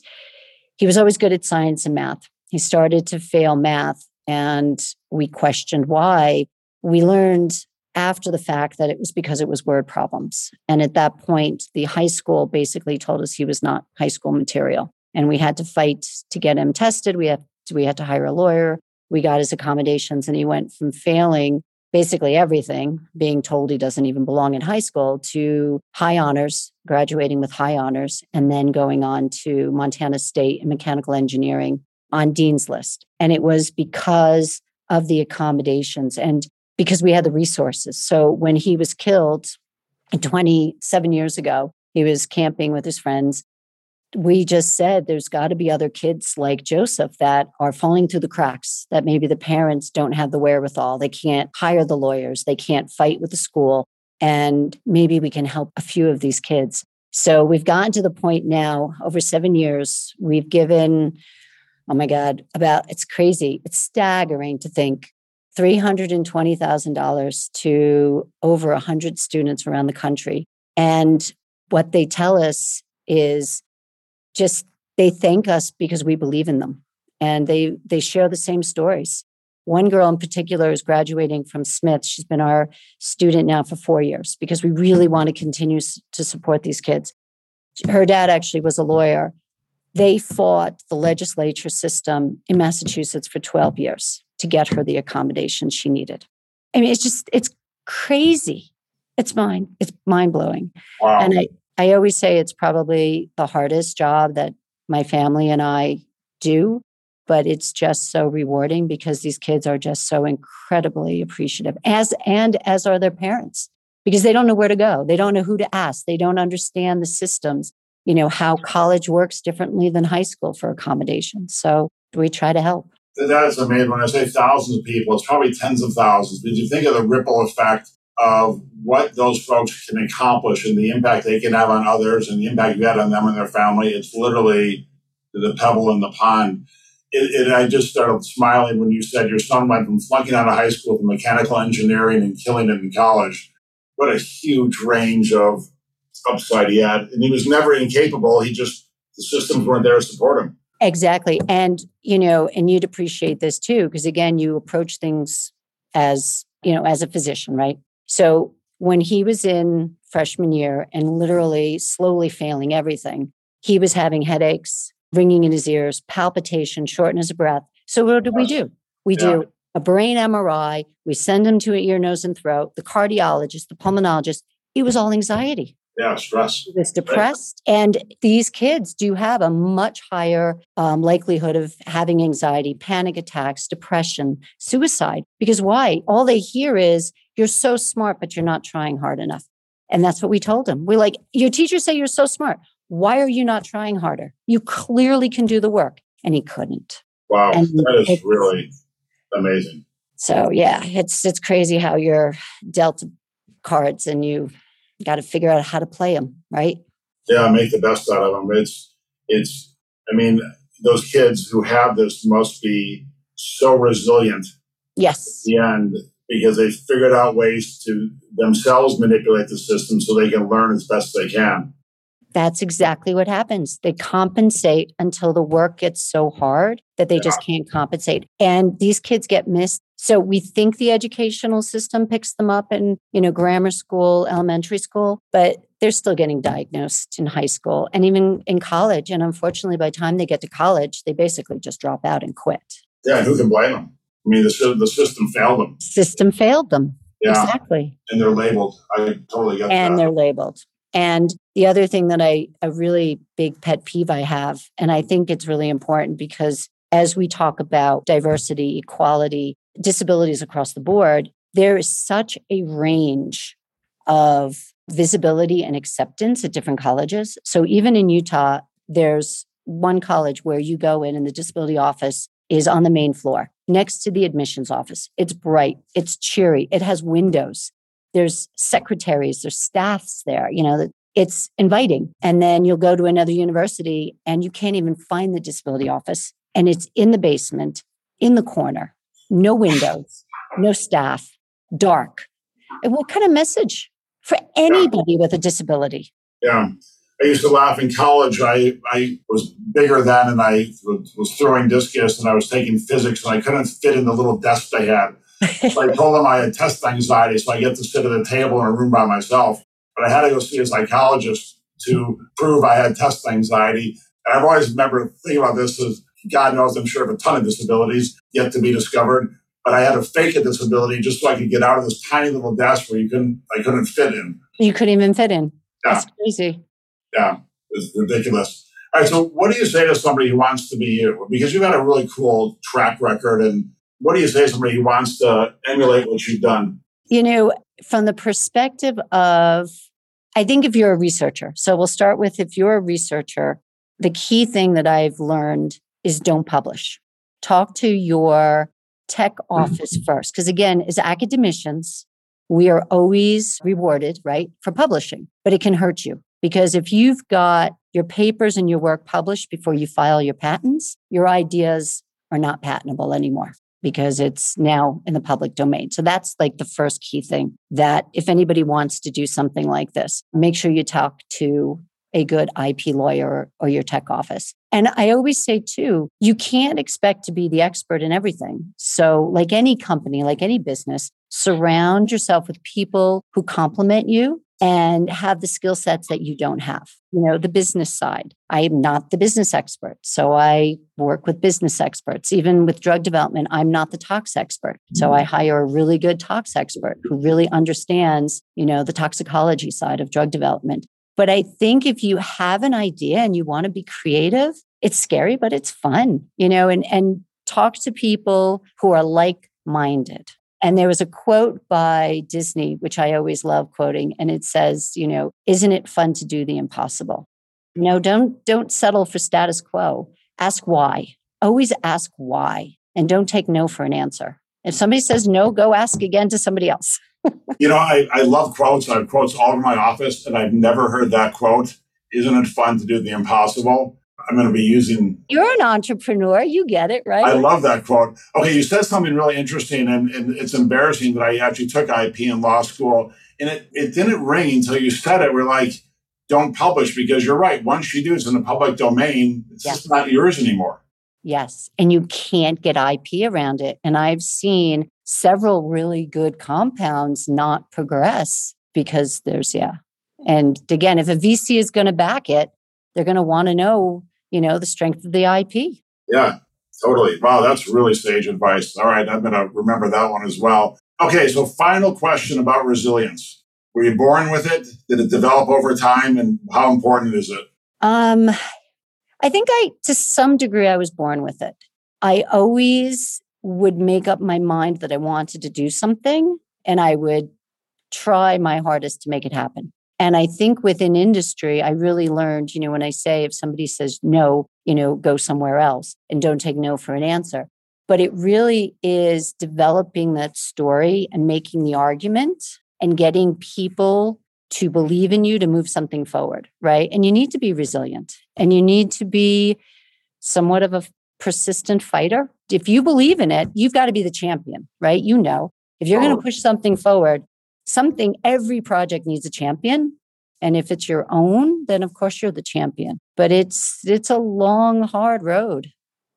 [0.77, 2.27] he was always good at science and math.
[2.49, 6.47] He started to fail math, and we questioned why.
[6.81, 7.65] We learned
[7.95, 10.51] after the fact that it was because it was word problems.
[10.67, 14.31] And at that point, the high school basically told us he was not high school
[14.31, 14.91] material.
[15.13, 17.15] And we had to fight to get him tested.
[17.15, 18.79] We had we had to hire a lawyer.
[19.09, 24.05] We got his accommodations, and he went from failing basically everything, being told he doesn't
[24.05, 29.03] even belong in high school, to high honors, graduating with high honors, and then going
[29.03, 33.05] on to Montana State in mechanical engineering on Dean's List.
[33.19, 36.47] And it was because of the accommodations and
[36.77, 38.01] because we had the resources.
[38.01, 39.47] So when he was killed
[40.19, 43.43] 27 years ago, he was camping with his friends
[44.15, 48.21] we just said there's got to be other kids like Joseph that are falling through
[48.21, 50.97] the cracks, that maybe the parents don't have the wherewithal.
[50.97, 53.85] They can't hire the lawyers, they can't fight with the school.
[54.21, 56.83] And maybe we can help a few of these kids.
[57.11, 61.17] So we've gotten to the point now, over seven years, we've given,
[61.89, 65.11] oh my God, about, it's crazy, it's staggering to think
[65.57, 70.45] $320,000 to over 100 students around the country.
[70.77, 71.33] And
[71.69, 73.63] what they tell us is
[74.35, 74.65] just
[74.97, 76.83] they thank us because we believe in them.
[77.21, 79.25] And they they share the same stories.
[79.65, 82.05] One girl in particular is graduating from smith.
[82.05, 82.69] She's been our
[82.99, 87.13] student now for four years because we really want to continue to support these kids.
[87.87, 89.33] Her dad actually was a lawyer.
[89.93, 95.69] They fought the legislature system in massachusetts for 12 years to get her the accommodation
[95.69, 96.25] she needed.
[96.73, 97.49] I mean it's just it's
[97.85, 98.71] crazy.
[99.17, 100.71] It's mine it's mind-blowing.
[101.01, 101.19] Wow.
[101.19, 101.47] and i
[101.79, 104.53] I always say it's probably the hardest job that
[104.89, 105.99] my family and I
[106.41, 106.81] do,
[107.25, 112.57] but it's just so rewarding because these kids are just so incredibly appreciative as and
[112.67, 113.69] as are their parents
[114.03, 115.05] because they don't know where to go.
[115.07, 116.03] They don't know who to ask.
[116.03, 117.71] They don't understand the systems,
[118.03, 121.55] you know, how college works differently than high school for accommodations.
[121.55, 122.89] So we try to help.
[123.15, 123.89] That is amazing.
[123.89, 126.41] When I say thousands of people, it's probably tens of thousands.
[126.41, 127.89] But you think of the ripple effect
[128.21, 132.39] of what those folks can accomplish and the impact they can have on others and
[132.39, 133.89] the impact you had on them and their family.
[133.89, 134.87] It's literally
[135.33, 136.67] the pebble in the pond.
[137.11, 140.53] It, I just started smiling when you said your son went from flunking out of
[140.53, 143.51] high school to mechanical engineering and killing it in college.
[143.95, 145.63] What a huge range of
[146.29, 147.09] upside he had.
[147.09, 148.41] And he was never incapable.
[148.41, 150.57] He just, the systems weren't there to support him.
[150.81, 151.41] Exactly.
[151.49, 155.51] And, you know, and you'd appreciate this too, because again, you approach things
[155.93, 157.77] as, you know, as a physician, right?
[158.09, 164.23] So when he was in freshman year and literally slowly failing everything, he was having
[164.23, 167.63] headaches, ringing in his ears, palpitation, shortness of breath.
[167.85, 168.71] So what do we do?
[169.05, 169.19] We yeah.
[169.19, 169.45] do
[169.75, 170.85] a brain MRI.
[171.05, 172.75] We send him to an ear, nose, and throat.
[172.75, 174.41] The cardiologist, the pulmonologist.
[174.75, 175.77] It was all anxiety.
[175.97, 176.63] Yeah, stress.
[176.63, 177.61] He was depressed.
[177.67, 177.75] Right.
[177.75, 183.67] And these kids do have a much higher um, likelihood of having anxiety, panic attacks,
[183.67, 185.23] depression, suicide.
[185.39, 186.01] Because why?
[186.07, 189.45] All they hear is you're so smart, but you're not trying hard enough.
[189.89, 190.85] And that's what we told him.
[190.85, 192.59] We're like, Your teachers say you're so smart.
[192.89, 194.33] Why are you not trying harder?
[194.45, 196.01] You clearly can do the work.
[196.23, 197.01] And he couldn't.
[197.29, 197.53] Wow.
[197.53, 198.71] And that is really
[199.33, 199.85] amazing.
[200.17, 202.35] So yeah, it's it's crazy how you're
[202.69, 203.03] dealt
[203.63, 204.49] cards and you
[205.05, 206.77] got to figure out how to play them, right?
[207.29, 208.49] Yeah, make the best out of them.
[208.51, 208.93] It's
[209.29, 209.73] it's
[210.11, 210.41] I mean,
[210.83, 214.45] those kids who have this must be so resilient.
[214.97, 215.43] Yes.
[215.45, 215.95] And
[216.29, 220.87] because they figured out ways to themselves manipulate the system so they can learn as
[220.87, 221.73] best they can.
[222.31, 223.79] That's exactly what happens.
[223.81, 227.21] They compensate until the work gets so hard that they yeah.
[227.21, 228.25] just can't compensate.
[228.39, 229.81] And these kids get missed.
[229.95, 234.77] So we think the educational system picks them up in, you know, grammar school, elementary
[234.77, 239.09] school, but they're still getting diagnosed in high school and even in college.
[239.09, 242.35] And unfortunately, by the time they get to college, they basically just drop out and
[242.35, 242.61] quit.
[243.05, 243.98] Yeah, who can blame them?
[244.25, 245.77] I mean, the, the system failed them.
[245.79, 246.97] System failed them.
[247.21, 247.31] Yeah.
[247.31, 247.97] Exactly.
[248.09, 248.75] And they're labeled.
[248.91, 249.73] I totally get and that.
[249.73, 250.59] And they're labeled.
[250.93, 255.01] And the other thing that I, a really big pet peeve I have, and I
[255.01, 261.29] think it's really important because as we talk about diversity, equality, disabilities across the board,
[261.53, 263.55] there is such a range
[264.07, 267.37] of visibility and acceptance at different colleges.
[267.43, 272.27] So even in Utah, there's one college where you go in and the disability office
[272.49, 275.09] is on the main floor next to the admissions office.
[275.17, 277.71] It's bright, it's cheery, it has windows.
[278.13, 282.11] There's secretaries, there's staffs there, you know, it's inviting.
[282.21, 286.33] And then you'll go to another university and you can't even find the disability office.
[286.55, 287.83] And it's in the basement,
[288.19, 288.95] in the corner,
[289.29, 290.25] no windows,
[290.57, 291.29] no staff,
[291.77, 292.25] dark.
[292.83, 296.11] And what kind of message for anybody with a disability?
[296.41, 296.69] Yeah.
[297.21, 298.39] I used to laugh in college.
[298.41, 303.23] I, I was bigger then and I was, throwing discus and I was taking physics
[303.25, 305.15] and I couldn't fit in the little desk they had.
[305.71, 308.25] So I told them I had test anxiety, so I get to sit at a
[308.25, 309.63] table in a room by myself.
[309.95, 313.97] But I had to go see a psychologist to prove I had test anxiety.
[314.25, 316.01] And I've always remember thinking about this as
[316.31, 319.33] God knows I'm sure of a ton of disabilities yet to be discovered.
[319.63, 322.01] But I had to fake a disability just so I could get out of this
[322.09, 324.39] tiny little desk where you couldn't I couldn't fit in.
[324.59, 325.51] You couldn't even fit in.
[325.85, 325.93] Yeah.
[325.93, 326.65] That's crazy.
[327.13, 327.37] Yeah,
[327.71, 328.69] it's ridiculous.
[328.93, 331.27] All right, so what do you say to somebody who wants to be you?
[331.29, 333.69] Because you've got a really cool track record, and
[333.99, 336.79] what do you say to somebody who wants to emulate what you've done?
[337.09, 337.51] You know,
[337.83, 339.69] from the perspective of,
[340.35, 343.59] I think if you're a researcher, so we'll start with if you're a researcher,
[343.99, 346.99] the key thing that I've learned is don't publish.
[347.41, 348.71] Talk to your
[349.07, 349.63] tech mm-hmm.
[349.63, 350.33] office first.
[350.33, 352.05] Because again, as academicians,
[352.47, 356.23] we are always rewarded, right, for publishing, but it can hurt you.
[356.41, 360.95] Because if you've got your papers and your work published before you file your patents,
[361.09, 365.89] your ideas are not patentable anymore because it's now in the public domain.
[365.91, 369.93] So that's like the first key thing that if anybody wants to do something like
[369.93, 371.79] this, make sure you talk to
[372.13, 374.53] a good IP lawyer or your tech office.
[374.71, 378.73] And I always say too, you can't expect to be the expert in everything.
[378.77, 385.09] So, like any company, like any business, surround yourself with people who complement you and
[385.09, 386.89] have the skill sets that you don't have.
[387.11, 388.33] You know, the business side.
[388.49, 389.97] I am not the business expert.
[390.03, 392.33] So I work with business experts.
[392.33, 394.79] Even with drug development, I'm not the tox expert.
[394.93, 395.15] So mm-hmm.
[395.15, 400.01] I hire a really good tox expert who really understands, you know, the toxicology side
[400.01, 400.85] of drug development.
[401.15, 404.97] But I think if you have an idea and you want to be creative, it's
[404.97, 410.29] scary, but it's fun, you know, and and talk to people who are like-minded.
[410.61, 414.91] And there was a quote by Disney, which I always love quoting, and it says,
[414.95, 417.27] you know, isn't it fun to do the impossible?
[417.75, 420.09] No, don't don't settle for status quo.
[420.37, 421.15] Ask why.
[421.41, 424.41] Always ask why and don't take no for an answer.
[424.63, 426.99] If somebody says no, go ask again to somebody else.
[427.59, 428.87] You know, I, I love quotes.
[428.87, 431.75] I have quotes all over my office, and I've never heard that quote.
[432.13, 433.99] Isn't it fun to do the impossible?
[434.29, 435.23] I'm going to be using.
[435.29, 436.43] You're an entrepreneur.
[436.43, 437.25] You get it, right?
[437.25, 438.19] I love that quote.
[438.35, 442.19] Okay, you said something really interesting, and, and it's embarrassing that I actually took IP
[442.21, 445.33] in law school, and it, it didn't ring until you said it.
[445.33, 445.73] We're like,
[446.27, 447.63] don't publish because you're right.
[447.63, 449.45] Once you do, it's in the public domain.
[449.51, 449.71] It's Yeah.
[449.73, 450.83] just not yours anymore.
[451.23, 451.69] Yes.
[451.79, 453.79] And you can't get IP around it.
[453.83, 459.73] And I've seen several really good compounds not progress because there's, yeah.
[460.27, 462.51] And again, if a VC is going to back it,
[462.95, 465.77] they're going to want to know, you know, the strength of the IP.
[466.07, 466.39] Yeah,
[466.83, 467.19] totally.
[467.19, 468.75] Wow, that's really sage advice.
[468.77, 470.79] All right, I'm going to remember that one as well.
[471.01, 473.43] Okay, so final question about resilience.
[473.73, 474.67] Were you born with it?
[474.87, 476.17] Did it develop over time?
[476.17, 477.45] And how important is it?
[477.81, 478.29] Um,
[479.21, 481.55] I think I, to some degree, I was born with it.
[482.01, 486.95] I always would make up my mind that I wanted to do something and I
[486.95, 487.29] would
[487.91, 489.71] try my hardest to make it happen.
[489.99, 493.67] And I think within industry, I really learned, you know, when I say if somebody
[493.67, 497.49] says no, you know, go somewhere else and don't take no for an answer.
[497.87, 502.43] But it really is developing that story and making the argument
[502.81, 506.89] and getting people to believe in you to move something forward, right?
[506.91, 509.57] And you need to be resilient and you need to be
[510.19, 510.83] somewhat of a
[511.19, 512.29] persistent fighter.
[512.51, 515.01] If you believe in it, you've got to be the champion, right?
[515.01, 517.23] You know, if you're going to push something forward,
[517.69, 519.95] something, every project needs a champion.
[520.41, 522.99] And if it's your own, then of course you're the champion.
[523.17, 525.67] But it's it's a long, hard road.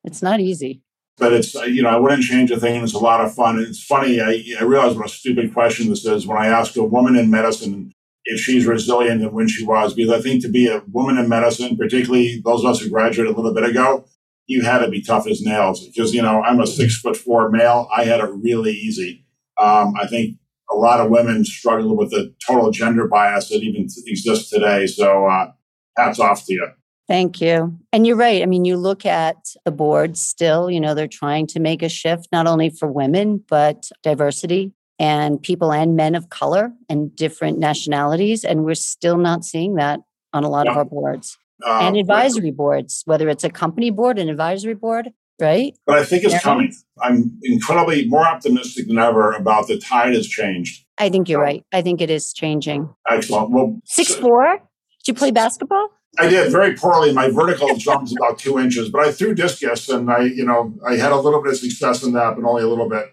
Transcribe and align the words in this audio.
It's 0.04 0.22
not 0.22 0.40
easy. 0.40 0.82
But 1.18 1.32
it's, 1.32 1.54
uh, 1.54 1.62
you 1.64 1.82
know, 1.82 1.90
I 1.90 1.96
wouldn't 1.96 2.22
change 2.22 2.50
a 2.50 2.58
thing. 2.58 2.82
It's 2.82 2.94
a 2.94 2.98
lot 2.98 3.20
of 3.20 3.34
fun. 3.34 3.60
It's 3.60 3.82
funny. 3.82 4.20
I, 4.20 4.42
I 4.58 4.64
realize 4.64 4.96
what 4.96 5.06
a 5.06 5.10
stupid 5.10 5.52
question 5.52 5.88
this 5.88 6.04
is 6.04 6.26
when 6.26 6.38
I 6.38 6.46
ask 6.46 6.74
a 6.76 6.82
woman 6.82 7.16
in 7.16 7.30
medicine 7.30 7.92
if 8.24 8.40
she's 8.40 8.66
resilient 8.66 9.20
and 9.22 9.32
when 9.32 9.48
she 9.48 9.64
was, 9.64 9.94
because 9.94 10.12
I 10.12 10.20
think 10.20 10.42
to 10.42 10.48
be 10.48 10.68
a 10.68 10.82
woman 10.90 11.18
in 11.18 11.28
medicine, 11.28 11.76
particularly 11.76 12.40
those 12.44 12.64
of 12.64 12.70
us 12.70 12.80
who 12.80 12.88
graduated 12.88 13.34
a 13.34 13.36
little 13.36 13.52
bit 13.54 13.68
ago, 13.68 14.04
you 14.46 14.62
had 14.62 14.78
to 14.78 14.88
be 14.88 15.02
tough 15.02 15.26
as 15.26 15.42
nails 15.42 15.86
because, 15.86 16.14
you 16.14 16.22
know, 16.22 16.42
I'm 16.42 16.60
a 16.60 16.66
six 16.66 16.98
foot 16.98 17.16
four 17.16 17.50
male. 17.50 17.88
I 17.94 18.04
had 18.04 18.20
it 18.20 18.30
really 18.30 18.72
easy. 18.72 19.24
Um, 19.58 19.94
I 20.00 20.06
think 20.06 20.36
a 20.72 20.76
lot 20.76 21.00
of 21.00 21.10
women 21.10 21.44
struggle 21.44 21.96
with 21.96 22.10
the 22.10 22.34
total 22.46 22.70
gender 22.70 23.06
bias 23.06 23.48
that 23.48 23.62
even 23.62 23.86
exists 24.06 24.50
today. 24.50 24.86
So, 24.86 25.26
uh, 25.26 25.52
hats 25.96 26.18
off 26.18 26.46
to 26.46 26.54
you. 26.54 26.68
Thank 27.08 27.40
you. 27.40 27.78
And 27.92 28.06
you're 28.06 28.16
right. 28.16 28.42
I 28.42 28.46
mean, 28.46 28.64
you 28.64 28.76
look 28.76 29.04
at 29.04 29.36
the 29.64 29.72
board 29.72 30.16
still, 30.16 30.70
you 30.70 30.80
know, 30.80 30.94
they're 30.94 31.08
trying 31.08 31.46
to 31.48 31.60
make 31.60 31.82
a 31.82 31.88
shift 31.88 32.28
not 32.32 32.46
only 32.46 32.70
for 32.70 32.90
women, 32.90 33.44
but 33.48 33.90
diversity 34.02 34.72
and 34.98 35.42
people 35.42 35.72
and 35.72 35.96
men 35.96 36.14
of 36.14 36.30
color 36.30 36.72
and 36.88 37.14
different 37.14 37.58
nationalities. 37.58 38.44
And 38.44 38.64
we're 38.64 38.76
still 38.76 39.18
not 39.18 39.44
seeing 39.44 39.74
that 39.74 40.00
on 40.32 40.44
a 40.44 40.48
lot 40.48 40.68
of 40.68 40.76
our 40.76 40.84
boards 40.84 41.36
Uh, 41.66 41.80
and 41.82 41.96
advisory 41.96 42.50
boards, 42.52 43.02
whether 43.04 43.28
it's 43.28 43.44
a 43.44 43.50
company 43.50 43.90
board, 43.90 44.18
an 44.18 44.28
advisory 44.28 44.74
board, 44.74 45.10
right? 45.42 45.76
But 45.86 45.98
I 45.98 46.04
think 46.04 46.24
it's 46.24 46.32
Yeah. 46.32 46.40
coming. 46.40 46.72
I'm 47.02 47.38
incredibly 47.42 48.08
more 48.08 48.24
optimistic 48.24 48.86
than 48.88 48.98
ever 48.98 49.32
about 49.32 49.66
the 49.66 49.78
tide 49.78 50.14
has 50.14 50.26
changed. 50.26 50.84
I 50.96 51.08
think 51.10 51.28
you're 51.28 51.42
right. 51.42 51.64
I 51.72 51.82
think 51.82 52.00
it 52.00 52.08
is 52.10 52.32
changing. 52.32 52.88
Excellent. 53.10 53.50
Well, 53.50 53.78
Six 53.84 54.14
so- 54.14 54.20
four? 54.22 54.58
Did 55.04 55.08
you 55.08 55.14
play 55.14 55.32
basketball? 55.32 55.88
I 56.18 56.28
did 56.28 56.52
very 56.52 56.74
poorly. 56.74 57.12
My 57.12 57.28
vertical 57.30 57.74
jump's 57.76 58.12
about 58.16 58.38
two 58.38 58.58
inches, 58.58 58.88
but 58.90 59.00
I 59.06 59.10
threw 59.12 59.34
discus 59.34 59.88
and 59.88 60.10
I, 60.10 60.20
you 60.24 60.44
know, 60.44 60.74
I 60.86 60.96
had 60.96 61.10
a 61.10 61.16
little 61.18 61.42
bit 61.42 61.52
of 61.52 61.58
success 61.58 62.02
in 62.02 62.12
that, 62.12 62.36
but 62.36 62.46
only 62.46 62.62
a 62.62 62.68
little 62.68 62.88
bit. 62.88 63.06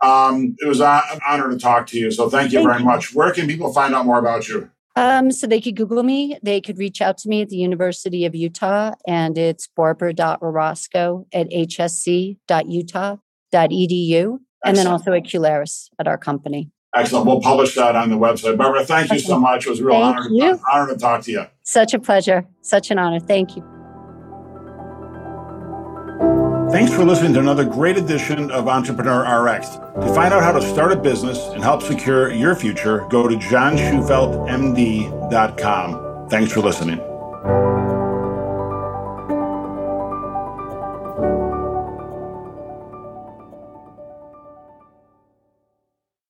Um, 0.00 0.54
it 0.60 0.66
was 0.68 0.80
an 0.80 1.00
honor 1.26 1.50
to 1.50 1.58
talk 1.58 1.86
to 1.88 1.98
you. 1.98 2.10
So 2.10 2.28
thank 2.30 2.52
you 2.52 2.58
Thank 2.58 2.68
very 2.68 2.78
you. 2.80 2.84
much. 2.86 3.14
Where 3.14 3.32
can 3.32 3.46
people 3.48 3.72
find 3.72 3.94
out 3.94 4.06
more 4.06 4.18
about 4.18 4.48
you? 4.48 4.70
Um, 4.96 5.30
so 5.30 5.46
they 5.46 5.60
could 5.60 5.76
Google 5.76 6.02
me. 6.02 6.38
They 6.42 6.60
could 6.60 6.78
reach 6.78 7.02
out 7.02 7.18
to 7.18 7.28
me 7.28 7.42
at 7.42 7.50
the 7.50 7.56
University 7.56 8.24
of 8.24 8.34
Utah, 8.34 8.92
and 9.06 9.36
it's 9.36 9.68
barbara.rorosco 9.68 11.26
at 11.32 11.50
hsc.utah.edu, 11.50 12.38
and 14.64 14.76
then 14.76 14.86
also 14.86 15.12
at 15.12 15.24
Qlaris 15.24 15.90
at 15.98 16.08
our 16.08 16.16
company. 16.16 16.70
Excellent. 16.94 17.26
We'll 17.26 17.42
publish 17.42 17.74
that 17.74 17.94
on 17.94 18.08
the 18.08 18.16
website. 18.16 18.56
Barbara, 18.56 18.86
thank 18.86 19.12
you 19.12 19.18
so 19.18 19.38
much. 19.38 19.66
It 19.66 19.70
was 19.70 19.80
a 19.80 19.84
real 19.84 19.96
honor, 19.96 20.30
honor 20.72 20.94
to 20.94 20.98
talk 20.98 21.22
to 21.24 21.30
you. 21.30 21.44
Such 21.62 21.92
a 21.92 21.98
pleasure. 21.98 22.46
Such 22.62 22.90
an 22.90 22.98
honor. 22.98 23.20
Thank 23.20 23.54
you. 23.54 23.75
Thanks 26.76 26.92
for 26.92 27.06
listening 27.06 27.32
to 27.32 27.40
another 27.40 27.64
great 27.64 27.96
edition 27.96 28.50
of 28.50 28.68
Entrepreneur 28.68 29.22
RX. 29.22 29.76
To 29.76 30.12
find 30.14 30.34
out 30.34 30.42
how 30.42 30.52
to 30.52 30.60
start 30.60 30.92
a 30.92 30.96
business 30.96 31.38
and 31.54 31.62
help 31.62 31.82
secure 31.82 32.30
your 32.30 32.54
future, 32.54 33.06
go 33.08 33.26
to 33.26 33.34
johnshufeldtmd.com. 33.34 36.28
Thanks 36.28 36.52
for 36.52 36.60
listening. 36.60 37.15